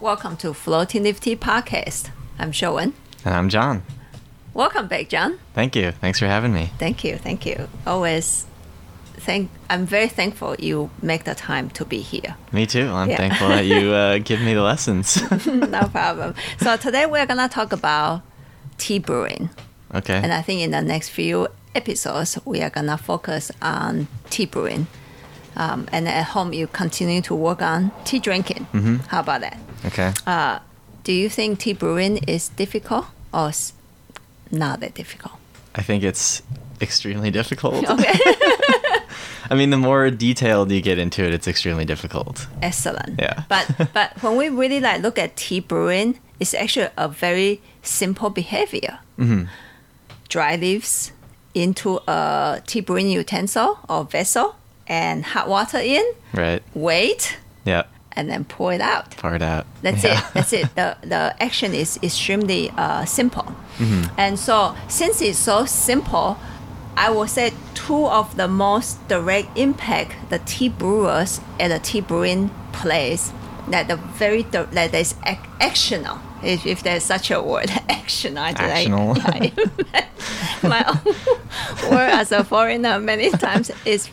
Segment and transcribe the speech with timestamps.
[0.00, 2.10] Welcome to Floating Nifty Podcast.
[2.38, 2.92] I'm Showen.
[3.24, 3.82] And I'm John.
[4.54, 5.38] Welcome back, John.
[5.54, 5.92] Thank you.
[5.92, 6.70] Thanks for having me.
[6.78, 7.16] Thank you.
[7.16, 7.68] Thank you.
[7.86, 8.46] Always
[9.18, 12.36] thank I'm very thankful you make the time to be here.
[12.52, 12.88] Me too.
[12.88, 13.16] I'm Yeah.
[13.18, 15.20] thankful that you uh, give me the lessons.
[15.46, 16.34] no problem.
[16.60, 18.22] So today we're gonna talk about
[18.78, 19.50] tea brewing.
[19.94, 20.16] okay.
[20.16, 24.86] And I think in the next few episodes, we are gonna focus on tea brewing.
[25.56, 28.66] Um, and at home, you continue to work on tea drinking.
[28.72, 28.96] Mm-hmm.
[29.08, 29.58] How about that?
[29.86, 30.12] Okay.
[30.26, 30.58] Uh,
[31.04, 33.72] do you think tea brewing is difficult or s-
[34.50, 35.34] not that difficult?
[35.74, 36.42] I think it's
[36.80, 37.84] extremely difficult.
[37.90, 38.12] Okay,
[39.50, 42.46] I mean, the more detailed you get into it, it's extremely difficult.
[42.62, 43.18] excellent.
[43.18, 43.42] Yeah.
[43.48, 48.30] But but when we really like look at tea brewing, it's actually a very simple
[48.30, 48.98] behavior.
[49.16, 49.44] hmm
[50.28, 51.10] Dry leaves
[51.54, 54.54] into a tea brewing utensil or vessel,
[54.86, 56.04] and hot water in.
[56.32, 56.62] Right.
[56.74, 57.82] Wait, Yeah.
[58.12, 59.16] And then pour it out.
[59.16, 59.66] Pour it out.
[59.82, 60.18] That's Yeah.
[60.18, 60.34] it.
[60.34, 60.74] That's it.
[60.74, 64.04] The the action is extremely uh, simple, Mm-hmm.
[64.18, 66.36] and so since it's so simple,
[66.96, 72.00] I will say two of the most direct impact the tea brewers at the tea
[72.02, 73.32] brewing place
[73.70, 76.18] that the very that is ac- actional.
[76.42, 78.38] If, if there's such a word, actional.
[78.40, 80.62] I did- I- Actional.
[80.62, 84.08] My own word as a foreigner many times is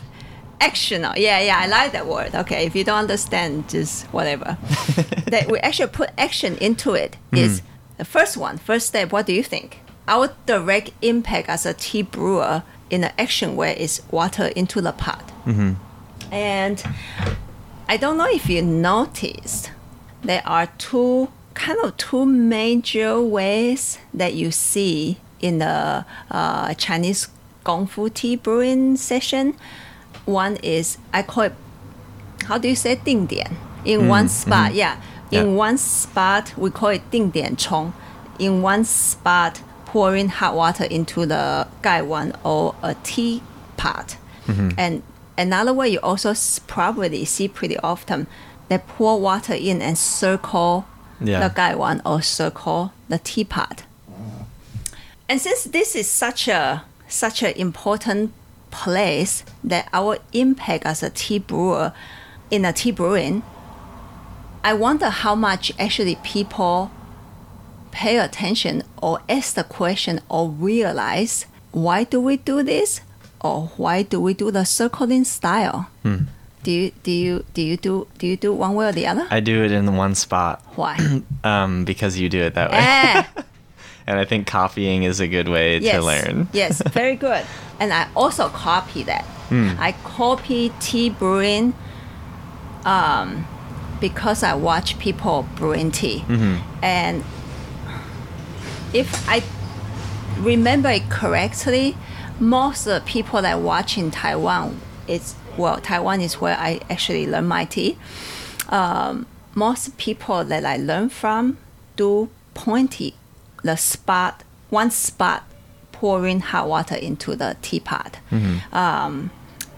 [0.60, 1.16] actional.
[1.16, 2.34] Yeah, yeah, I like that word.
[2.34, 4.56] Okay, if you don't understand, just whatever.
[5.26, 7.62] that we actually put action into it is
[7.96, 9.12] the first one, first step.
[9.12, 9.80] What do you think?
[10.06, 14.92] Our direct impact as a tea brewer in the action way is water into the
[14.92, 15.32] pot.
[15.44, 15.74] Mm-hmm.
[16.32, 16.82] And
[17.88, 19.70] I don't know if you noticed,
[20.22, 27.28] there are two kind of two major ways that you see in the uh, Chinese
[27.64, 29.56] Gong Fu tea brewing session
[30.27, 31.53] One is I call it
[32.45, 33.45] how do you say 定点
[33.85, 34.95] in one spot yeah
[35.31, 35.55] in Yeah.
[35.55, 37.91] one spot we call it 定点冲
[38.39, 44.15] in one spot pouring hot water into the gaiwan or a teapot
[44.77, 45.01] and
[45.37, 48.27] another way you also s- probably see pretty often
[48.69, 50.85] they pour water in and circle
[51.21, 51.39] Yeah.
[51.47, 53.83] the gaiwan or circle the teapot
[55.29, 58.31] and since this is such a such an important
[58.70, 61.92] place that our impact as a tea brewer
[62.50, 63.42] in a tea brewing,
[64.64, 66.90] I wonder how much actually people
[67.90, 73.00] pay attention or ask the question or realize why do we do this
[73.40, 75.88] or why do we do the circling style?
[76.62, 79.26] Do you do you do you do do you do one way or the other?
[79.30, 81.22] I do it in one spot Why?
[81.44, 82.78] um, because you do it that way.
[82.80, 83.28] Ah.
[84.08, 85.96] and I think copying is a good way yes.
[85.96, 86.48] to learn.
[86.54, 87.44] yes, very good.
[87.78, 89.24] And I also copy that.
[89.78, 91.74] I copy tea brewing
[92.84, 93.46] um,
[94.00, 96.24] because I watch people brewing tea.
[96.82, 97.22] And
[98.94, 99.42] if I
[100.38, 101.96] remember it correctly,
[102.40, 107.26] most of the people that watch in Taiwan, it's well, Taiwan is where I actually
[107.26, 107.98] learn my tea.
[108.70, 111.58] Um, most people that I learn from
[111.96, 113.14] do pointy
[113.62, 115.44] the spot, one spot
[115.92, 118.18] pouring hot water into the teapot.
[118.72, 119.30] Um,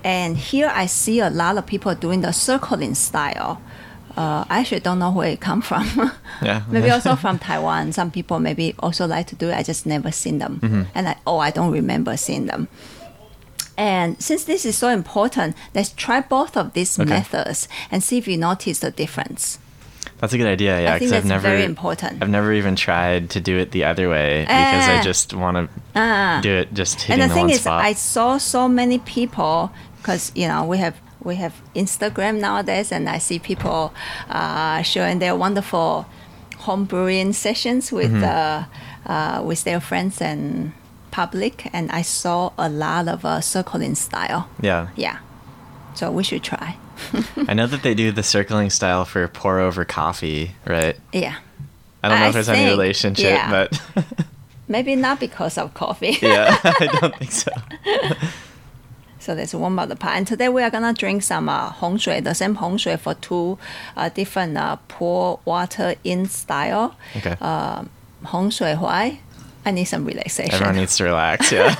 [0.05, 3.61] and here I see a lot of people doing the circling style.
[4.17, 6.13] Uh, I actually don't know where it come from.
[6.43, 6.63] Yeah.
[6.71, 7.93] maybe also from Taiwan.
[7.93, 9.55] Some people maybe also like to do it.
[9.57, 10.87] I just never seen them.
[10.95, 12.69] And I, oh, I don't remember seeing them.
[13.77, 17.09] And since this is so important, let's try both of these Okay.
[17.09, 19.59] methods and see if you notice the difference.
[20.19, 20.81] That's a good idea.
[20.81, 22.23] Yeah, because I've never very important.
[22.23, 24.99] I've never even tried to do it the other way because Ah.
[25.01, 26.41] I just want to Ah.
[26.43, 27.85] do it just and hitting the the, thing one is, spot.
[27.85, 30.95] I saw so many people because you know we have
[31.25, 33.93] we have Instagram nowadays, and I see people
[34.29, 36.07] uh, showing their wonderful
[36.65, 38.65] home brewing sessions with uh,
[39.07, 40.73] uh, with their friends and
[41.11, 44.49] public, and I saw a lot of uh, circling style.
[44.63, 44.89] yeah.
[44.97, 45.19] Yeah,
[45.95, 46.77] so we should try.
[47.49, 50.97] I know that they do the circling style for pour over coffee, right?
[51.13, 51.37] Yeah.
[52.03, 53.51] I don't know I if there's any relationship, yeah.
[53.51, 53.83] but
[54.69, 56.17] maybe not because of coffee.
[56.23, 57.53] yeah, I don't think so.
[59.19, 60.17] So that's one other part.
[60.17, 63.59] And today we are gonna drink some uh, hongshui, the same Hong Shui for two
[63.97, 66.97] uh, different uh, pour water in style.
[67.17, 67.33] Okay.
[67.33, 67.85] Um, uh,
[68.29, 69.19] hongshui Huai.
[69.67, 70.55] I need some relaxation.
[70.55, 71.53] Everyone needs to relax.
[71.53, 71.75] Yeah.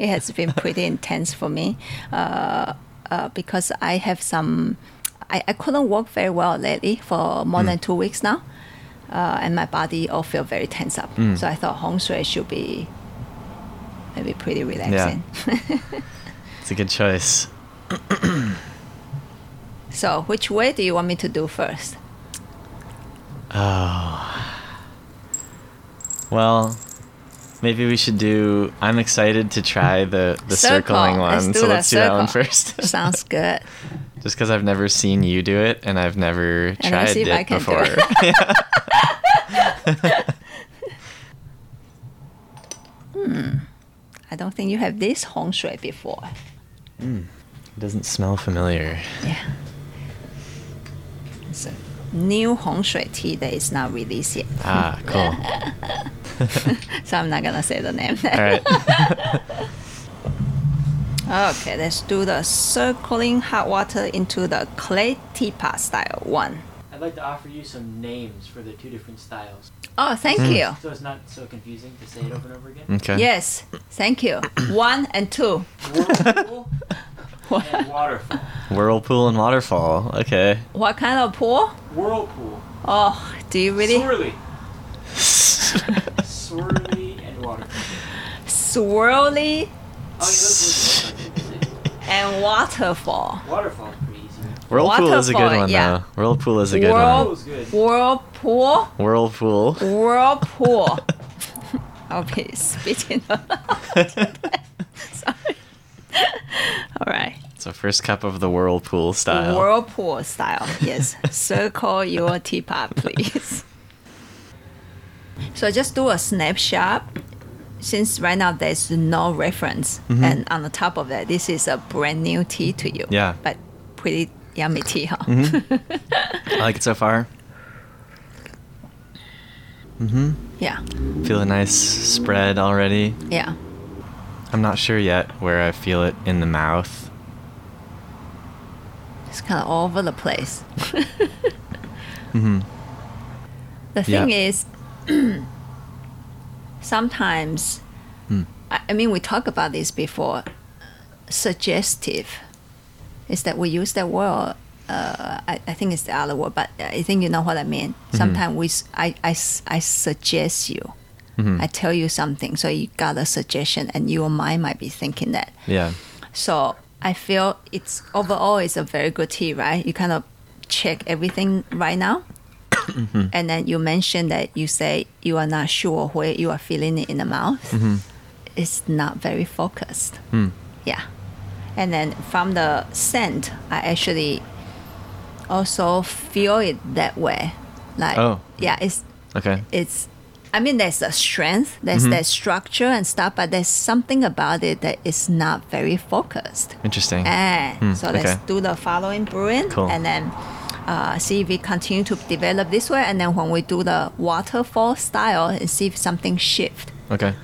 [0.00, 1.78] it has been pretty intense for me.
[2.10, 2.74] Uh,
[3.12, 4.76] uh, because I have some.
[5.28, 8.42] I, I couldn't work very well lately for more than two weeks now,
[9.10, 11.10] uh, and my body all feel very tense up.
[11.36, 12.86] So I thought 红水 should be
[14.16, 15.22] maybe pretty relaxing.
[15.46, 15.78] Yeah.
[16.60, 17.48] it's a good choice.
[19.94, 21.96] So which way do you want me to do first?
[23.54, 24.18] Oh.
[26.30, 26.76] Well,
[27.62, 28.72] maybe we should do.
[28.80, 30.96] I'm excited to try the the Circle.
[30.96, 31.52] circling Let's one.
[31.52, 32.44] do so let's do that one circle.
[32.44, 32.82] first.
[32.88, 33.60] Sounds good.
[34.22, 37.44] Just because I've never seen you do it and I've never me tried it I
[37.44, 37.84] can do before.
[37.86, 40.34] it.
[43.12, 43.58] Hmm.
[44.30, 46.22] I don't think you have this Hong Shui before.
[47.00, 47.22] Hmm.
[47.76, 48.98] it doesn't smell familiar.
[49.22, 49.38] Yeah.
[51.50, 51.54] A
[52.12, 54.46] new Hong Shui tea that is not released yet.
[54.64, 55.34] Ah, cool.
[57.04, 58.60] So I'm not gonna say the name All there.
[61.30, 66.60] Okay, let's do the circling hot water into the clay teapot style one.
[66.92, 70.52] I'd like to offer you some names for the two different styles, Oh, thank Hmm.
[70.52, 70.76] you.
[70.82, 72.84] so it's not so confusing to say it over and over again.
[72.96, 73.18] Okay.
[73.18, 74.40] Yes, thank you.
[74.70, 75.64] One and two.
[77.50, 78.38] Whirlpool and waterfall.
[78.70, 80.10] Whirlpool and waterfall.
[80.20, 80.58] Okay.
[80.72, 81.68] What kind of pool?
[81.94, 82.62] Whirlpool.
[82.84, 83.96] Oh, do you really?
[83.98, 84.32] Swirly.
[86.22, 87.82] Swirly and waterfall.
[88.46, 89.68] Swirly
[90.24, 91.12] Oh,
[92.06, 93.42] yeah, and waterfall.
[93.48, 94.42] Waterfall's pretty easy.
[94.68, 95.98] Whirlpool is a good one yeah.
[95.98, 96.04] though.
[96.22, 97.36] Whirlpool is a good Whirl- one.
[97.72, 97.72] Whirlpool's.
[97.72, 98.84] Whirlpool.
[98.98, 99.74] Whirlpool.
[99.74, 100.98] Whirlpool.
[102.10, 103.22] I'll be spitting.
[105.12, 105.56] Sorry.
[107.62, 109.56] So first cup of the whirlpool style.
[109.56, 110.66] Whirlpool style.
[110.80, 111.14] Yes.
[111.30, 113.62] Circle your teapot, please.
[115.54, 117.04] So just do a snapshot.
[117.78, 121.76] Since right now there's no reference, and on the top of that, this is a
[121.78, 123.06] brand new tea to you.
[123.10, 123.34] Yeah.
[123.44, 123.56] But
[123.94, 125.18] pretty yummy tea, huh?
[125.28, 127.28] I like it so far.
[130.00, 130.34] Mhm.
[130.58, 130.80] Yeah.
[131.24, 133.14] Feel a nice spread already.
[133.30, 133.54] Yeah.
[134.52, 137.08] I'm not sure yet where I feel it in the mouth.
[139.32, 140.60] It's kind of all over the place.
[142.32, 142.60] hmm
[143.94, 144.48] The thing Yeah.
[144.48, 144.66] is,
[146.80, 147.80] sometimes,
[148.28, 148.42] Hmm.
[148.70, 150.44] I, I mean, we talked about this before.
[151.30, 152.28] Suggestive
[153.28, 154.54] is that we use that word.
[154.88, 157.64] Uh, I, I think it's the other word, but I think you know what I
[157.64, 157.94] mean.
[157.94, 158.16] Mm-hmm.
[158.18, 160.92] Sometimes we, s- I, I s- I suggest you.
[161.38, 161.58] Mhm.
[161.60, 165.32] I tell you something, so you got a suggestion, and your mind might be thinking
[165.32, 165.52] that.
[165.66, 165.92] Yeah.
[166.34, 169.84] So I feel it's overall it's a very good tea, right?
[169.84, 170.22] You kind of
[170.68, 172.22] check everything right now.
[173.32, 176.98] And then you mentioned that you say you are not sure where you are feeling
[176.98, 177.62] it in the mouth.
[178.56, 180.16] It's not very focused.
[180.30, 180.48] Hmm.
[180.84, 181.02] Yeah.
[181.76, 184.42] And then from the scent, I actually
[185.48, 187.52] also feel it that way.
[187.96, 188.40] Like Oh.
[188.58, 189.04] yeah, it's
[189.36, 189.62] Okay.
[189.70, 190.08] it's
[190.54, 194.82] I mean there's a strength, there's that structure and stuff, but there's something about it
[194.82, 196.76] that is not very focused.
[196.84, 197.26] Interesting.
[197.26, 198.40] Eh, Hmm, so let's okay.
[198.46, 199.88] do the following brewing Cool.
[199.90, 200.24] and then
[200.86, 204.12] uh, see if we continue to develop this way and then when we do the
[204.18, 206.92] waterfall style and see if something shift.
[207.10, 207.34] Okay.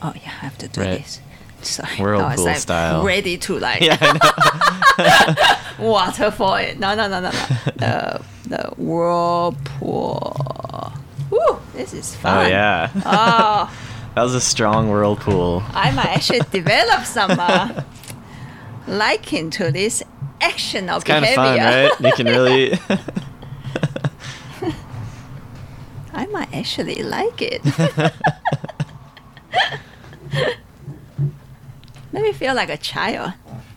[0.00, 1.02] Oh yeah, I have to do Right.
[1.02, 1.20] this.
[1.62, 1.96] Sorry.
[1.96, 3.04] Whirlpool was like style.
[3.04, 3.98] ready to like Yeah.
[5.78, 6.78] Waterfall it.
[6.78, 7.46] No, no, no, no, no.
[7.76, 10.36] the the whirlpool.
[11.34, 12.90] Woo, this is Oh yeah.
[13.04, 13.68] Oh,
[14.14, 15.62] That was a strong whirlpool.
[15.72, 17.82] I might actually develop some uh,
[18.86, 20.04] liking to this
[20.40, 21.90] action of It's kind of fun, right?
[22.00, 22.78] You can really.
[26.12, 27.60] I might actually like it.
[32.12, 33.32] Let me feel like a child.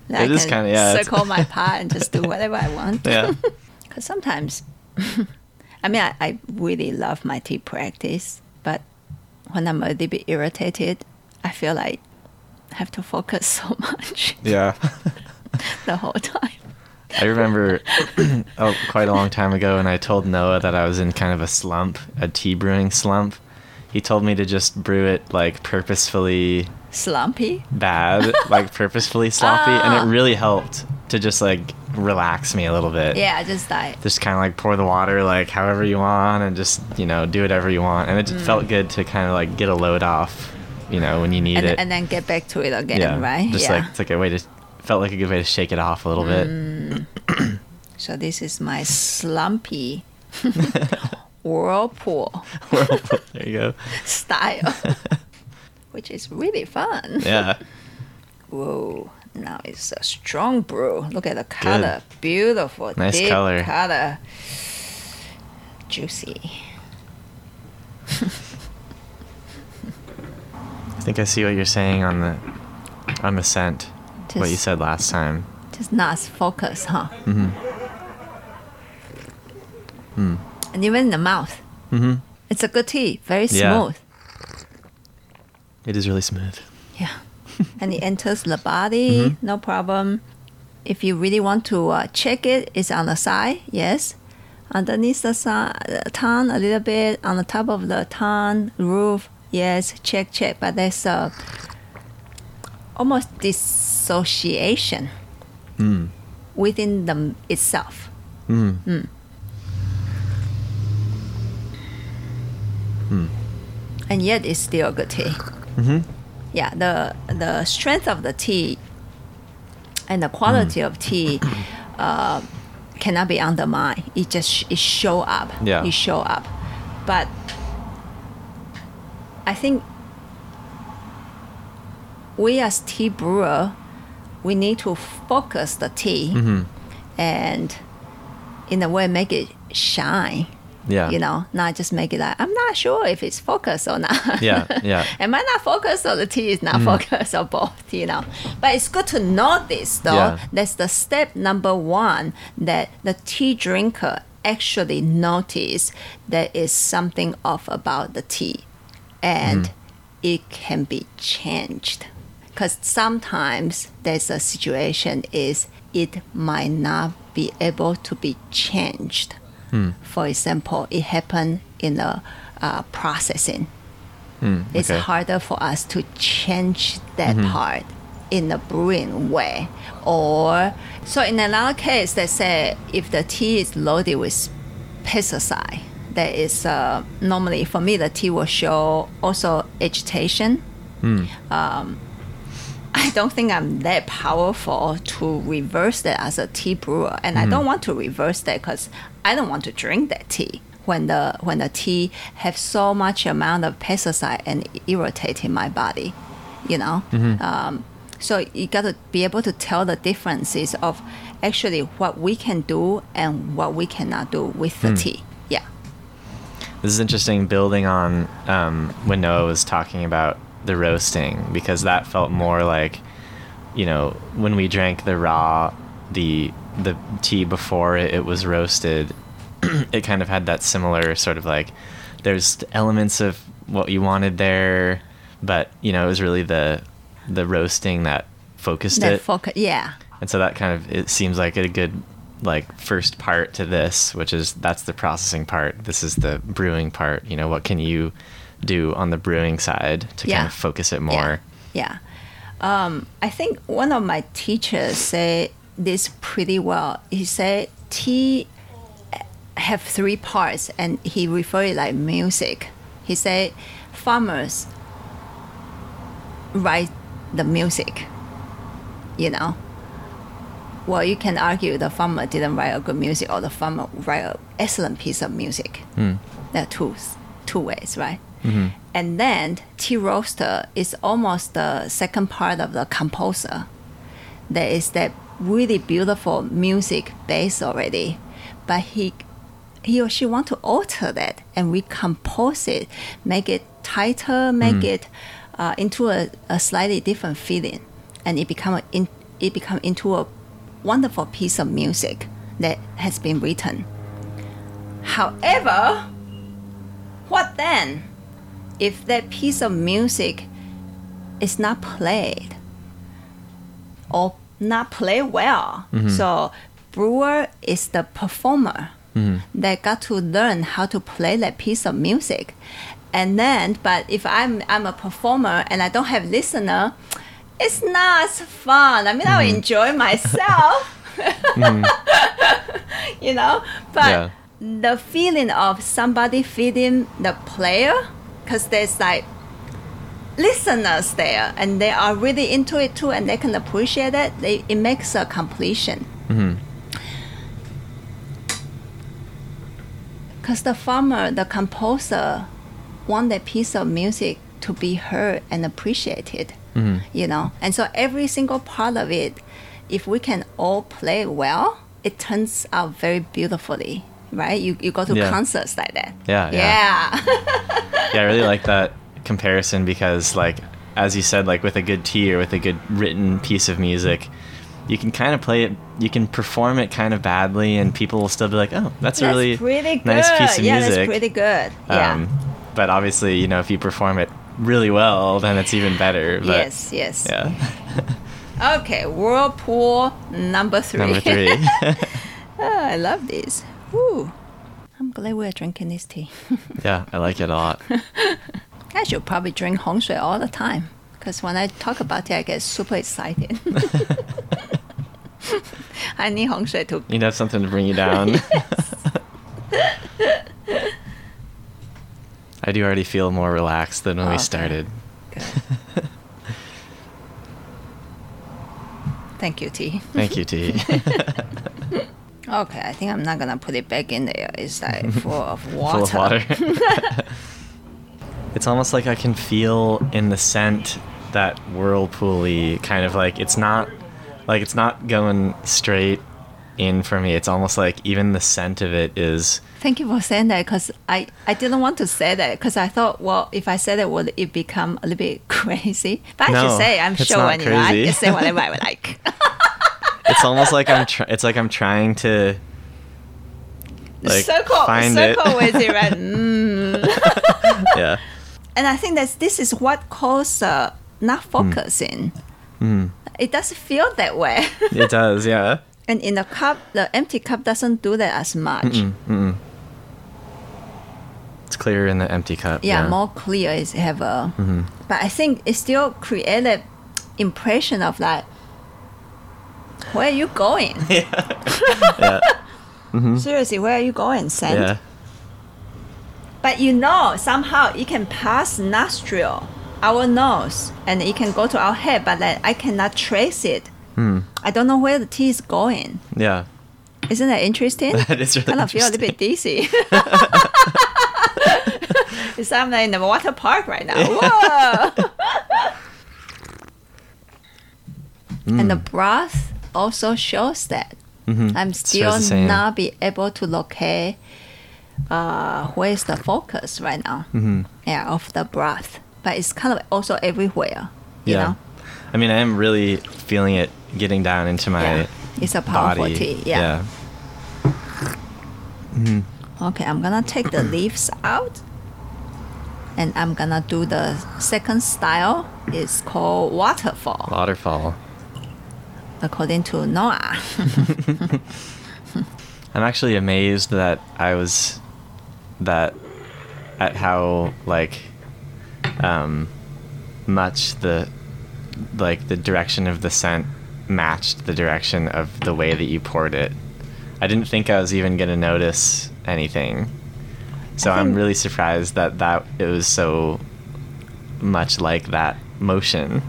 [0.10, 2.68] That It I is can kinda- yeah, Circle my pot and just do whatever I
[2.70, 3.06] want.
[3.06, 3.34] yeah.
[3.84, 4.62] Because sometimes,
[5.84, 8.82] I mean, I, I really love my tea practice, but
[9.52, 11.06] when I'm a little bit irritated,
[11.44, 12.00] I feel like
[12.72, 14.74] I have to focus so much Yeah.
[15.86, 16.50] the whole time.
[17.20, 17.80] I remember
[18.58, 21.32] oh, quite a long time ago when I told Noah that I was in kind
[21.34, 23.36] of a slump, a tea brewing slump.
[23.94, 27.64] He told me to just brew it like purposefully Slumpy.
[27.72, 30.04] bad, like purposefully sloppy, and Ah.
[30.04, 31.62] it really helped to just like
[31.98, 33.18] relax me a little bit.
[33.18, 36.56] Yeah, just like, Just kind of like pour the water like however you want and
[36.56, 38.10] just, you know, do whatever you want.
[38.10, 40.54] And it just felt good to kind of like get a load off,
[40.89, 41.60] you know, when you need Mm.
[41.60, 41.80] and, it.
[41.80, 43.20] and then get back to it again, yeah.
[43.20, 43.51] right?
[43.51, 43.77] Just yeah.
[43.80, 44.39] like, it's like a way to,
[44.80, 47.01] felt like a good way to shake it off a little bit.
[48.00, 50.04] So this is my slumpy
[51.44, 52.46] whirlpool
[53.34, 53.74] there you go.
[54.06, 54.75] style,
[55.92, 57.22] which is really fun.
[57.25, 57.58] Yeah.
[58.50, 59.10] Whoa!
[59.38, 61.01] Now it's a strong brew.
[61.12, 63.63] Look at the color, beautiful, Nice deep color.
[63.63, 64.17] color,
[65.88, 66.41] juicy.
[70.53, 72.38] I think I see what you're saying on the
[73.24, 73.84] on the scent.
[74.34, 75.46] what you said last time.
[75.72, 77.08] Just not as focused, huh?
[77.25, 77.53] and
[80.74, 81.62] even in the mouth.
[81.91, 82.15] Mm-hmm.
[82.50, 83.72] It's a good tea, very Yeah.
[83.79, 83.98] smooth.
[85.86, 86.58] It is really smooth.
[87.00, 87.12] Yeah.
[87.82, 89.46] and it enters the body, Mm-hmm.
[89.46, 90.22] no problem.
[90.86, 94.16] If you really want to uh, check it, it's on the side, yes.
[94.72, 95.74] Underneath the si- uh,
[96.14, 97.20] tongue, a little bit.
[97.24, 99.94] On the top of the tongue, roof, yes.
[100.04, 100.58] Check, check.
[100.60, 101.32] But there's a
[102.96, 105.10] almost dissociation
[105.78, 106.10] Mm.
[106.56, 108.10] within them itself.
[108.50, 109.08] Mm.
[114.10, 115.32] and yet it's still a good tea.
[115.76, 116.00] Mm-hmm.
[116.58, 118.78] Yeah, the the strength of the tea
[120.10, 121.40] and the quality of tea
[122.00, 122.42] uh,
[123.00, 124.04] cannot be undermined.
[124.16, 125.50] It just it show up.
[125.62, 125.86] Yeah.
[125.86, 126.46] it show up.
[127.06, 127.28] But
[129.46, 129.84] I think
[132.38, 133.72] we as tea brewer,
[134.44, 136.62] we need to focus the tea Mm-hmm.
[137.18, 137.76] and
[138.70, 140.48] in a way make it shine
[140.88, 141.10] Yeah.
[141.10, 144.41] you know, not just make it like I'm not sure if it's focused or not.
[144.41, 145.06] Yeah, yeah.
[145.20, 146.86] Am I not focused or the tea is not mm.
[146.86, 148.24] focused or both, you know?
[148.62, 150.13] But it's good to know this though.
[150.13, 150.39] Yeah.
[150.51, 155.91] That's the step number one that the tea drinker actually notice
[156.27, 158.63] there is something off about the tea
[159.22, 159.72] and mm.
[160.24, 162.08] it can be changed.
[162.48, 169.36] Because sometimes there's a situation is it might not be able to be changed.
[170.02, 172.22] For example, it happened in the
[172.62, 173.68] uh, processing.
[174.42, 177.84] Mm, It's harder for us to change that part
[178.32, 179.68] in the brewing way.
[180.06, 180.74] Or
[181.06, 184.50] so in another case, they say if the tea is loaded with
[185.04, 185.80] pesticide,
[186.14, 190.62] that is uh, normally for me the tea will show also agitation.
[191.52, 191.98] Um,
[192.98, 197.46] I don't think I'm that powerful to reverse that as a tea brewer, and I
[197.46, 198.89] don't want to reverse that because
[199.24, 203.25] I don't want to drink that tea when the when the tea have so much
[203.25, 206.13] amount of pesticide and irritating my body,
[206.68, 207.04] you know.
[207.39, 207.86] Um,
[208.20, 211.01] so you got to be able to tell the differences of
[211.44, 215.24] actually what we can do and what we cannot do with the tea.
[215.50, 215.66] Yeah.
[216.82, 222.08] This is interesting building on um, when Noah was talking about the roasting because that
[222.08, 223.00] felt more like,
[223.76, 225.74] you know, when we drank the raw,
[226.12, 229.14] the the tea before it, it was roasted,
[229.92, 231.70] it kind of had that similar sort of like,
[232.24, 233.38] there's elements of
[233.68, 235.02] what you wanted there,
[235.42, 236.82] but you know, it was really the
[237.28, 238.26] the roasting that
[238.58, 239.22] focused That it.
[239.58, 239.94] Yeah.
[240.22, 241.94] and so that kind of it seems like a good
[242.44, 246.92] like first part to this which is that's the processing part this is the brewing
[246.92, 248.12] part you know what can you
[248.64, 250.38] do on the brewing side to Yeah.
[250.38, 251.40] kind of focus it more
[251.74, 251.98] Yeah.
[252.62, 252.86] yeah.
[252.86, 257.00] Um, I think one of my teachers said this pretty well.
[257.12, 258.48] He said tea
[259.58, 262.70] have three parts, and he referred it like music.
[263.04, 263.54] He said
[263.92, 264.66] farmers
[266.54, 266.90] write
[267.34, 268.06] the music.
[269.18, 269.56] You know.
[270.86, 274.22] Well, you can argue the farmer didn't write a good music, or the farmer write
[274.26, 275.82] an excellent piece of music.
[275.98, 276.18] Mm.
[276.54, 276.96] There are two
[277.46, 278.20] two ways, right?
[278.94, 283.65] And then tea roaster is almost the second part of the composer.
[284.50, 288.17] There is that really beautiful music base already,
[288.65, 289.13] but he
[289.84, 292.88] he or she want to alter that and recompose it,
[293.24, 295.08] make it tighter, make it
[295.58, 297.79] uh, into a, a slightly different feeling,
[298.25, 299.08] and it become a, in,
[299.39, 300.25] it become into a
[300.84, 302.27] wonderful piece of music
[302.60, 303.86] that has been written.
[305.03, 306.08] However,
[307.29, 308.03] what then
[308.80, 310.46] if that piece of music
[311.40, 312.56] is not played
[314.10, 315.86] or not played well?
[315.94, 316.10] Mm-hmm.
[316.10, 316.52] So,
[316.92, 319.38] brewer is the performer mm-hmm.
[319.54, 322.54] that got to learn how to play that piece of music.
[323.14, 326.94] And then, but if I'm I'm a performer and I don't have listener,
[327.60, 329.08] it's not as fun.
[329.08, 329.56] I mean, I will mm-hmm.
[329.56, 330.94] enjoy myself,
[333.22, 333.64] you know.
[333.94, 334.30] But Yeah.
[334.60, 338.08] the feeling of somebody feeding the player,
[338.48, 339.25] because there's like
[340.38, 344.63] listeners there and they are really into it too and they can appreciate it, they,
[344.70, 346.06] it makes a completion.
[346.30, 346.54] Mm-hmm.
[350.39, 352.46] Because the farmer, the composer,
[353.06, 357.00] want that piece of music to be heard and appreciated, mm-hmm.
[357.12, 357.51] you know.
[357.60, 359.39] And so every single part of it,
[359.89, 364.60] if we can all play well, it turns out very beautifully, right?
[364.62, 365.30] You, you go to Yeah.
[365.30, 366.14] concerts like that.
[366.28, 367.22] Yeah, yeah.
[367.26, 368.12] Yeah.
[368.14, 368.94] yeah i really like that
[369.26, 370.60] comparison because like
[370.96, 373.78] as you said like with a good tea or with a good written piece of
[373.80, 374.30] music
[374.88, 378.22] you can kind of play it, you can perform it kind of badly, and people
[378.22, 380.06] will still be like, "Oh, that's, a really pretty good.
[380.06, 381.74] nice piece of yeah, music." that's pretty good.
[381.90, 382.14] Yeah.
[382.14, 382.30] Um,
[382.74, 386.40] but obviously, you know, if you perform it really well, then it's even better.
[386.40, 387.28] But, yes, yes.
[387.30, 387.52] Yeah.
[388.80, 391.00] Okay, whirlpool number three.
[391.00, 391.56] Number three.
[392.60, 393.64] Oh, I love this.
[393.91, 394.32] Woo.
[395.00, 396.32] I'm glad we're drinking this tea.
[396.84, 397.82] yeah, I like it a lot.
[398.96, 402.34] I should probably drink Hong Shui all the time because when I talk about it,
[402.34, 403.60] I get super excited.
[406.17, 407.03] I need Hong Shui to.
[407.10, 408.36] You'd have something to bring you down.
[412.63, 414.88] I do already feel more relaxed than when we oh, started.
[415.32, 415.44] Good.
[419.38, 420.00] Thank you, T.
[420.13, 420.72] Thank you, T.
[422.48, 424.50] Okay, I think I'm not gonna put it back in there.
[424.58, 426.06] It's like full of water.
[426.06, 426.46] Full of water.
[428.56, 430.98] it's almost like I can feel in the scent
[431.34, 433.89] that whirlpooly kind of like it's not
[434.48, 436.22] like it's not going straight
[436.77, 437.34] in for me.
[437.34, 440.89] It's almost like even the scent of it is Thank you for saying that because
[441.08, 444.10] I, I didn't want to say that because I thought, well, if I said it,
[444.10, 446.24] would it become a little bit crazy?
[446.36, 448.82] But I No, should say, I'm sure when you know, I say whatever I would
[448.82, 449.20] like.
[450.30, 452.56] It's almost like I'm try- it's like I'm trying to
[454.22, 455.74] like circle, find circle it.
[455.74, 456.14] with it, right?
[456.14, 457.06] Mm.
[457.96, 458.18] yeah.
[458.76, 462.32] And I think that this is what causes uh, not focusing.
[462.80, 463.10] Mm.
[463.40, 464.66] It does feel that way.
[464.92, 465.80] It does, yeah.
[466.08, 468.86] and in the cup, the empty cup doesn't do that as much.
[468.86, 469.56] Mm, mm-mm.
[471.66, 472.84] It's clearer in the empty cup.
[472.84, 474.86] yeah, more clear is have a Mhm.
[475.08, 476.82] but i think it still created
[477.38, 478.46] impression of like
[480.13, 480.96] where are you going?
[482.20, 482.39] Yeah.
[483.38, 484.80] seriously where are you going Sand?
[484.80, 484.98] Yeah.
[486.62, 489.68] but you know somehow it can pass nostril
[490.04, 493.89] our nose and it can go to our head but like, i cannot trace it.
[494.16, 494.39] Hmm.
[494.63, 496.19] i don't know where the tea is going.
[496.36, 496.65] Yeah.
[497.30, 498.13] isn't that interesting?
[498.28, 499.88] That is really kind of feel a little bit dizzy.
[502.58, 504.15] It's like I'm in the water park right now.
[504.17, 505.12] Whoa!
[508.65, 511.16] And the breath also shows that
[511.48, 511.72] Mhm.
[511.76, 514.36] I'm still not be able to locate
[515.32, 517.46] uh, where is the focus right now.
[517.54, 517.86] Mhm.
[518.06, 521.10] Yeah, of the breath, but it's kind of also everywhere.
[521.46, 521.64] You Yeah.
[521.64, 521.76] know,
[522.34, 525.26] I mean, I am really feeling it getting down into my yeah,
[525.62, 526.36] it's a powerful body.
[526.36, 526.62] tea.
[526.66, 527.02] Yeah.
[529.16, 529.44] Mhm.
[529.82, 531.82] Okay, I'm gonna take the leaves out,
[533.18, 535.66] and I'm gonna do the second style.
[535.88, 538.14] It's called waterfall, Waterfall.
[539.41, 540.58] According to Noah.
[542.93, 545.00] I'm actually amazed that I was
[545.82, 546.15] that
[547.00, 548.21] at how like
[549.19, 549.67] um
[550.47, 551.30] much the
[552.17, 553.65] like the direction of the scent
[554.08, 556.71] matched the direction of the way that you poured it.
[557.41, 560.10] I didn't think I was even going to notice anything.
[560.95, 563.60] So I'm really surprised that that it was so
[564.60, 566.41] much like that motion.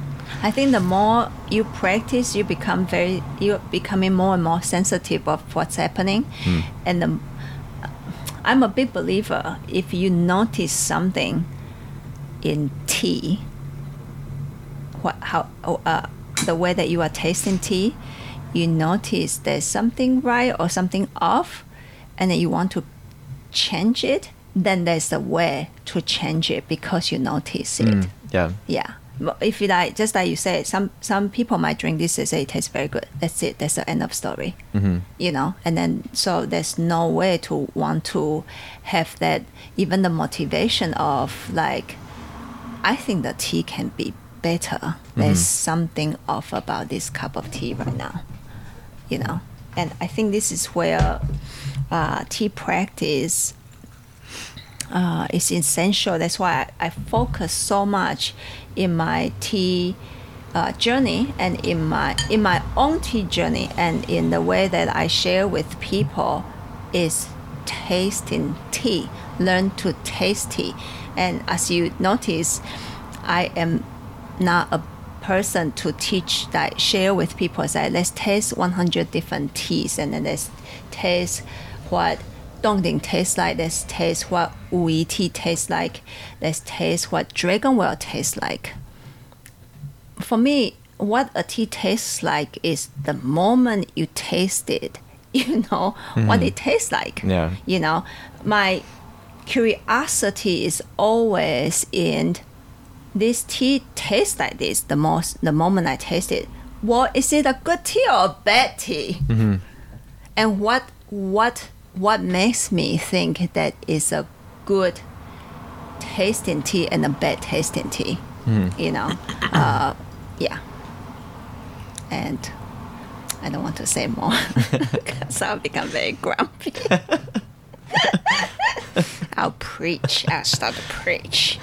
[0.42, 5.26] I think the more you practice, you become very you're becoming more and more sensitive
[5.28, 6.60] of what's happening, Hmm.
[6.86, 7.18] and the,
[8.44, 9.58] I'm a big believer.
[9.68, 11.44] If you notice something
[12.42, 13.40] in tea,
[15.02, 16.06] what how oh, uh,
[16.46, 17.94] the way that you are tasting tea,
[18.52, 21.64] you notice there's something right or something off,
[22.16, 22.84] and then you want to
[23.50, 24.30] change it.
[24.54, 27.88] Then there's a way to change it because you notice it.
[27.88, 28.52] Mm, yeah.
[28.66, 28.92] Yeah.
[29.40, 32.42] If you like, just like you said, some some people might drink this and say
[32.42, 33.06] it tastes very good.
[33.20, 33.58] That's it.
[33.58, 34.54] That's the end of story.
[34.74, 35.00] Mhm.
[35.18, 38.44] You know, and then so there's no way to want to
[38.82, 39.42] have that
[39.76, 41.96] even the motivation of like,
[42.84, 44.96] I think the tea can be better.
[45.16, 48.22] There's something off about this cup of tea right now.
[49.08, 49.40] You know,
[49.76, 51.20] and I think this is where
[51.90, 53.54] uh, tea practice
[54.92, 56.18] uh, is essential.
[56.18, 58.32] That's why I, I focus so much
[58.78, 59.96] in my tea
[60.54, 64.94] uh, journey and in my in my own tea journey and in the way that
[64.94, 66.44] I share with people
[66.92, 67.28] is
[67.66, 69.10] tasting tea.
[69.38, 70.74] Learn to taste tea,
[71.16, 72.60] and as you notice,
[73.22, 73.84] I am
[74.40, 74.82] not a
[75.20, 80.24] person to teach that share with people say let's taste 100 different teas and then
[80.24, 80.48] let's
[80.90, 81.40] taste
[81.90, 82.18] what
[82.62, 86.00] Dongding tastes like let's taste what tea tastes like
[86.40, 88.74] let's taste what dragon well tastes like
[90.20, 94.98] for me what a tea tastes like is the moment you taste it
[95.32, 96.64] you know what it hmm.
[96.70, 97.54] tastes like Yeah.
[97.66, 98.04] you know
[98.44, 98.82] my
[99.46, 102.36] curiosity is always in
[103.14, 106.48] this tea tastes like this the most the moment I taste it.
[106.82, 109.18] well, is it a good tea or a bad tea?
[109.26, 109.56] Mm-hmm.
[110.36, 114.26] And what what what makes me think that is a
[114.64, 115.00] good
[115.98, 118.18] tasting tea and a bad tasting tea?
[118.78, 119.12] You know,
[119.52, 119.94] uh,
[120.38, 120.58] yeah.
[122.10, 122.38] And
[123.42, 124.32] I don't want to say more
[124.70, 126.72] because I'll become very grumpy.
[129.36, 130.24] I'll preach.
[130.28, 131.58] I'll start to preach.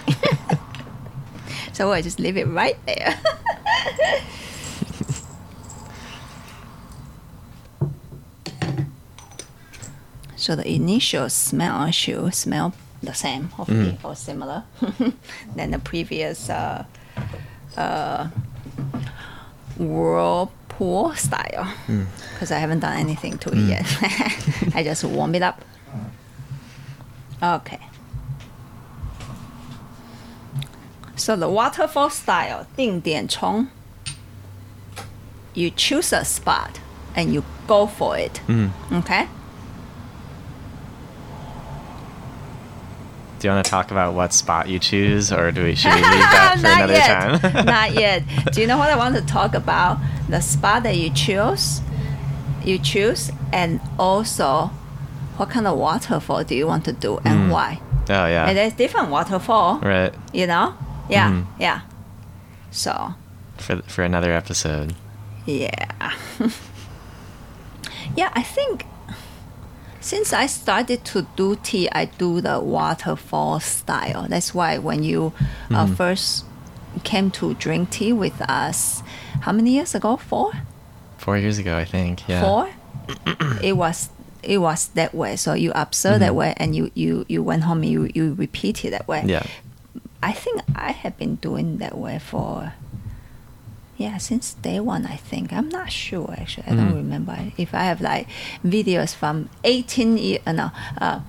[1.74, 3.20] so I just leave it right there.
[10.45, 14.65] so the initial smell should smell the same, hopefully, or similar
[15.57, 16.85] than the previous uh,
[17.77, 18.29] uh,
[19.79, 21.73] whirlpool style.
[22.35, 23.87] Because I haven't done anything to it yet.
[24.75, 25.65] I just warm it up.
[27.43, 27.81] Okay.
[31.17, 33.69] So the waterfall style, 定点冲,
[35.55, 36.81] you choose a spot
[37.15, 38.41] and you go for it.
[38.93, 39.27] Okay?
[43.40, 46.02] Do you want to talk about what spot you choose, or do we should we
[46.02, 47.42] leave that for another yet.
[47.42, 47.66] time?
[47.76, 48.24] Not yet.
[48.54, 49.98] Do you know what I want to talk about?
[50.30, 51.82] The spot that you choose,
[52.64, 54.72] you choose, and also
[55.38, 57.82] what kind of waterfall do you want to do and why?
[58.10, 58.48] oh yeah.
[58.48, 60.14] And there's different waterfall, right.
[60.34, 60.74] you know?
[61.10, 61.46] Yeah, Mhm.
[61.60, 61.82] yeah.
[62.72, 63.14] So,
[63.58, 64.96] For for another episode.
[65.46, 66.14] yeah.
[68.16, 68.86] yeah, I think
[70.06, 74.28] since I started to do tea, I do the waterfall style.
[74.30, 75.34] That's why when you
[75.72, 76.46] uh, first
[77.04, 79.02] came to drink tea with us,
[79.42, 80.16] how many years ago?
[80.18, 80.52] Four?
[81.18, 82.22] Four years ago, I think.
[82.28, 82.42] Yeah.
[82.42, 82.70] Four?
[83.64, 84.10] it was
[84.44, 85.38] it was that way.
[85.38, 87.84] So you observe that way, and you you you went home.
[87.84, 89.24] You you repeat it that way.
[89.26, 89.44] Yeah.
[90.22, 92.74] I think I have been doing that way for
[93.98, 95.06] yeah since day one.
[95.06, 96.68] I think I'm not sure actually.
[96.68, 96.96] I don't Mhm.
[96.96, 98.28] remember if I have like
[98.66, 101.20] videos from 18 year uh, no uh,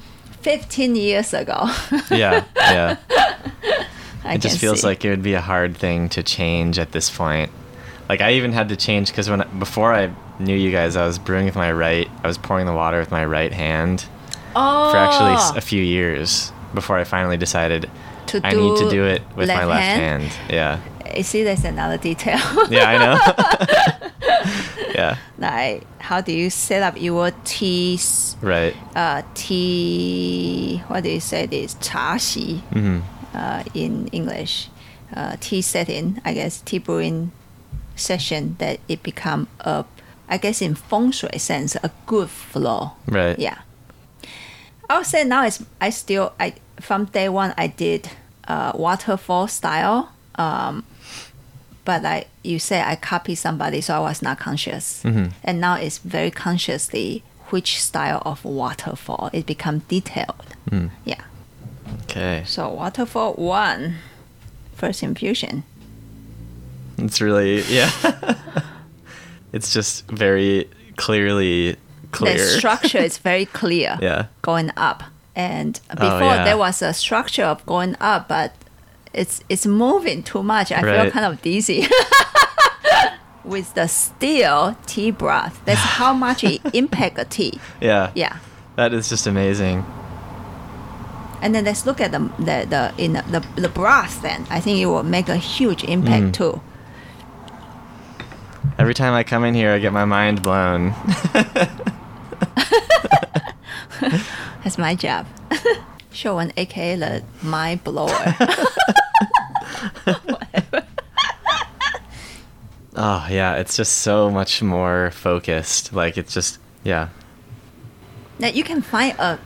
[0.43, 1.69] 15 years ago.
[2.11, 2.45] Yeah.
[2.57, 2.97] Yeah.
[4.29, 4.87] It just feels see.
[4.89, 7.49] like it would be a hard thing to change at this point.
[8.09, 11.19] Like I even had to change because when before I knew you guys, I was
[11.19, 12.11] brewing with my right.
[12.25, 14.05] I was pouring the water with my right hand
[14.57, 17.89] oh, for actually a few years before I finally decided
[18.27, 20.23] to I need to do it with my left left hand?
[20.25, 20.51] hand.
[20.53, 20.81] Yeah.
[21.17, 22.39] You see, there's another detail.
[22.71, 23.17] Yeah, I know.
[24.95, 25.17] yeah.
[25.39, 27.99] like how do you set up your tea
[28.41, 28.75] Right.
[28.95, 33.01] uh, tea what do you say this 茶席 hmm
[33.35, 34.69] uh, in English
[35.15, 37.31] uh, tea setting I guess tea brewing
[37.97, 39.85] session that it become a
[40.29, 43.39] I guess in feng shui sense a good flow Right.
[43.39, 43.59] yeah
[44.89, 48.09] I would say now it's I still I from day one I did
[48.49, 50.85] uh, waterfall style um,
[51.87, 55.33] but like you say I copied somebody so I was not conscious Mhm.
[55.43, 60.91] and now it's very consciously which style of waterfall it become detailed Mm.
[61.05, 61.23] yeah
[62.05, 62.43] Okay.
[62.47, 63.97] so waterfall one
[64.75, 65.63] first infusion
[66.99, 67.91] It's really yeah.
[69.53, 71.77] it's just very clearly
[72.11, 72.35] clear.
[72.39, 74.27] the structure is very clear yeah.
[74.43, 75.03] going up.
[75.35, 76.45] And before Oh, yeah.
[76.45, 78.53] there was a structure of going up, but
[79.17, 80.71] it's it's moving too much.
[80.71, 81.87] I feel kind of dizzy.
[83.45, 87.59] With the steel tea broth, that's how much it impact a tea.
[87.81, 88.11] Yeah.
[88.15, 88.37] Yeah.
[88.77, 89.85] That is just amazing.
[91.43, 94.47] And then let's look at the the, the in the, the, the broth then.
[94.51, 96.33] I think it will make a huge impact Mm.
[96.33, 96.61] too.
[98.79, 100.93] Every time I come in here, I get my mind blown.
[104.63, 105.27] That's my job.
[106.13, 108.35] Showan, aka the mind blower.
[112.97, 115.93] Oh yeah, it's just so much more focused.
[115.93, 117.09] Like it's just yeah.
[118.41, 119.39] that you can find a,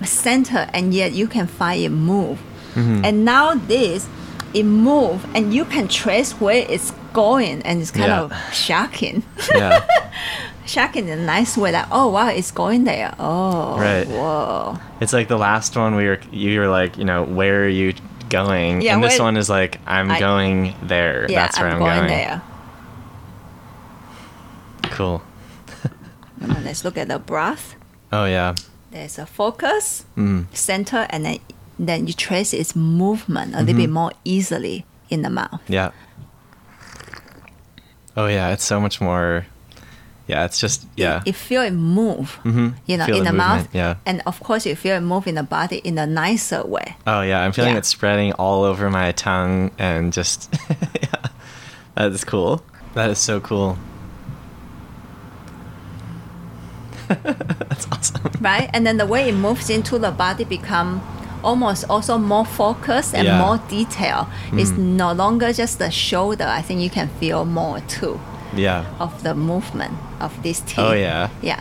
[0.00, 2.38] a center and yet you can find it move.
[2.74, 3.04] Mhm.
[3.04, 4.06] And now this,
[4.54, 8.22] it move and you can trace where it's going and it's kind Yeah.
[8.22, 9.22] of shocking.
[9.54, 9.84] Yeah.
[10.66, 13.14] shocking in a nice way like, oh wow, it's going there.
[13.18, 14.06] Oh, Right.
[14.06, 14.78] whoa.
[15.00, 17.94] it's like the last one we were you were like, you know, where are you
[18.28, 18.82] going?
[18.82, 21.26] Yeah, and this one is like I'm I- going there.
[21.28, 22.08] Yeah, That's where I'm, I'm, going, going.
[22.08, 22.42] there.
[24.90, 25.22] Cool.
[26.40, 27.74] Now let's look at the broth.
[28.12, 28.54] Oh yeah.
[28.90, 30.46] There's a focus, Mm.
[30.54, 31.38] center, and then
[31.78, 33.80] then you trace its movement a little Mm-hmm.
[33.82, 35.60] bit more easily in the mouth.
[35.68, 35.90] Yeah.
[38.16, 39.46] Oh yeah, it's so much more.
[40.26, 41.22] Yeah, it's just yeah.
[41.24, 42.38] You feel it move.
[42.44, 42.68] mm-hmm.
[42.86, 43.68] you know, Feel in the, mouth.
[43.72, 43.94] Yeah.
[44.04, 46.96] And of course, you feel it move in the body in a nicer way.
[47.06, 47.78] Oh yeah, I'm feeling Yeah.
[47.78, 51.30] it spreading all over my tongue and just yeah.
[51.94, 52.62] That is cool.
[52.94, 53.78] That is so cool.
[57.68, 58.30] That's awesome.
[58.40, 58.68] right?
[58.72, 61.00] And then the way it moves into the body become
[61.42, 63.38] almost also more focused and Yeah.
[63.40, 64.28] more detail.
[64.52, 66.44] It's no longer just the shoulder.
[66.44, 68.18] I think you can feel more too
[68.56, 68.84] Yeah.
[68.98, 70.78] of the movement of this teeth.
[70.78, 71.28] Oh yeah.
[71.42, 71.60] Yeah.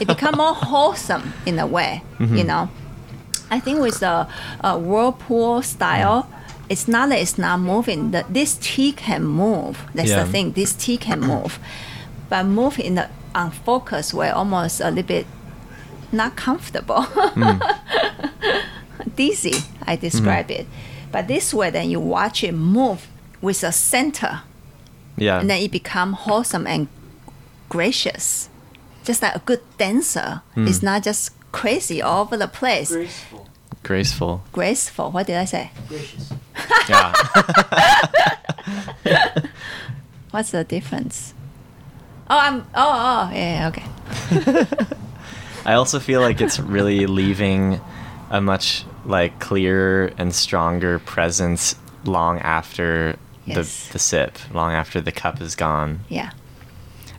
[0.00, 2.36] It become more wholesome in a way, Mm-hmm.
[2.36, 2.68] you know.
[3.50, 4.26] I think with the
[4.62, 6.26] uh, whirlpool style,
[6.68, 8.10] it's not that it's not moving.
[8.10, 9.78] The, this tea can move.
[9.94, 10.24] That's Yeah.
[10.24, 10.52] the thing.
[10.52, 11.58] This tea can move,
[12.28, 13.08] but move in the
[13.38, 15.26] unfocused way, almost a little bit
[16.12, 17.02] not comfortable,
[17.36, 17.60] Mm.
[19.16, 19.54] dizzy.
[19.86, 20.60] I describe Mm-hmm.
[20.62, 20.66] it,
[21.12, 23.06] but this way, then you watch it move
[23.40, 24.40] with a center
[25.16, 25.38] Yeah.
[25.40, 26.88] and then it become wholesome and
[27.68, 28.48] gracious
[29.04, 30.66] just like a good dancer Hmm.
[30.66, 33.46] it's not just crazy all over the place Graceful.
[33.82, 34.42] Graceful.
[34.52, 36.32] graceful what did i say Gracious.
[36.88, 37.12] Yeah.
[40.30, 41.34] what's the difference
[42.30, 44.66] i'm oh oh yeah yeah, okay
[45.64, 47.80] I also feel like it's really leaving
[48.30, 53.86] a much like clearer and stronger presence long after Yes.
[53.86, 56.00] the the sip, long after the cup is gone.
[56.10, 56.30] yeah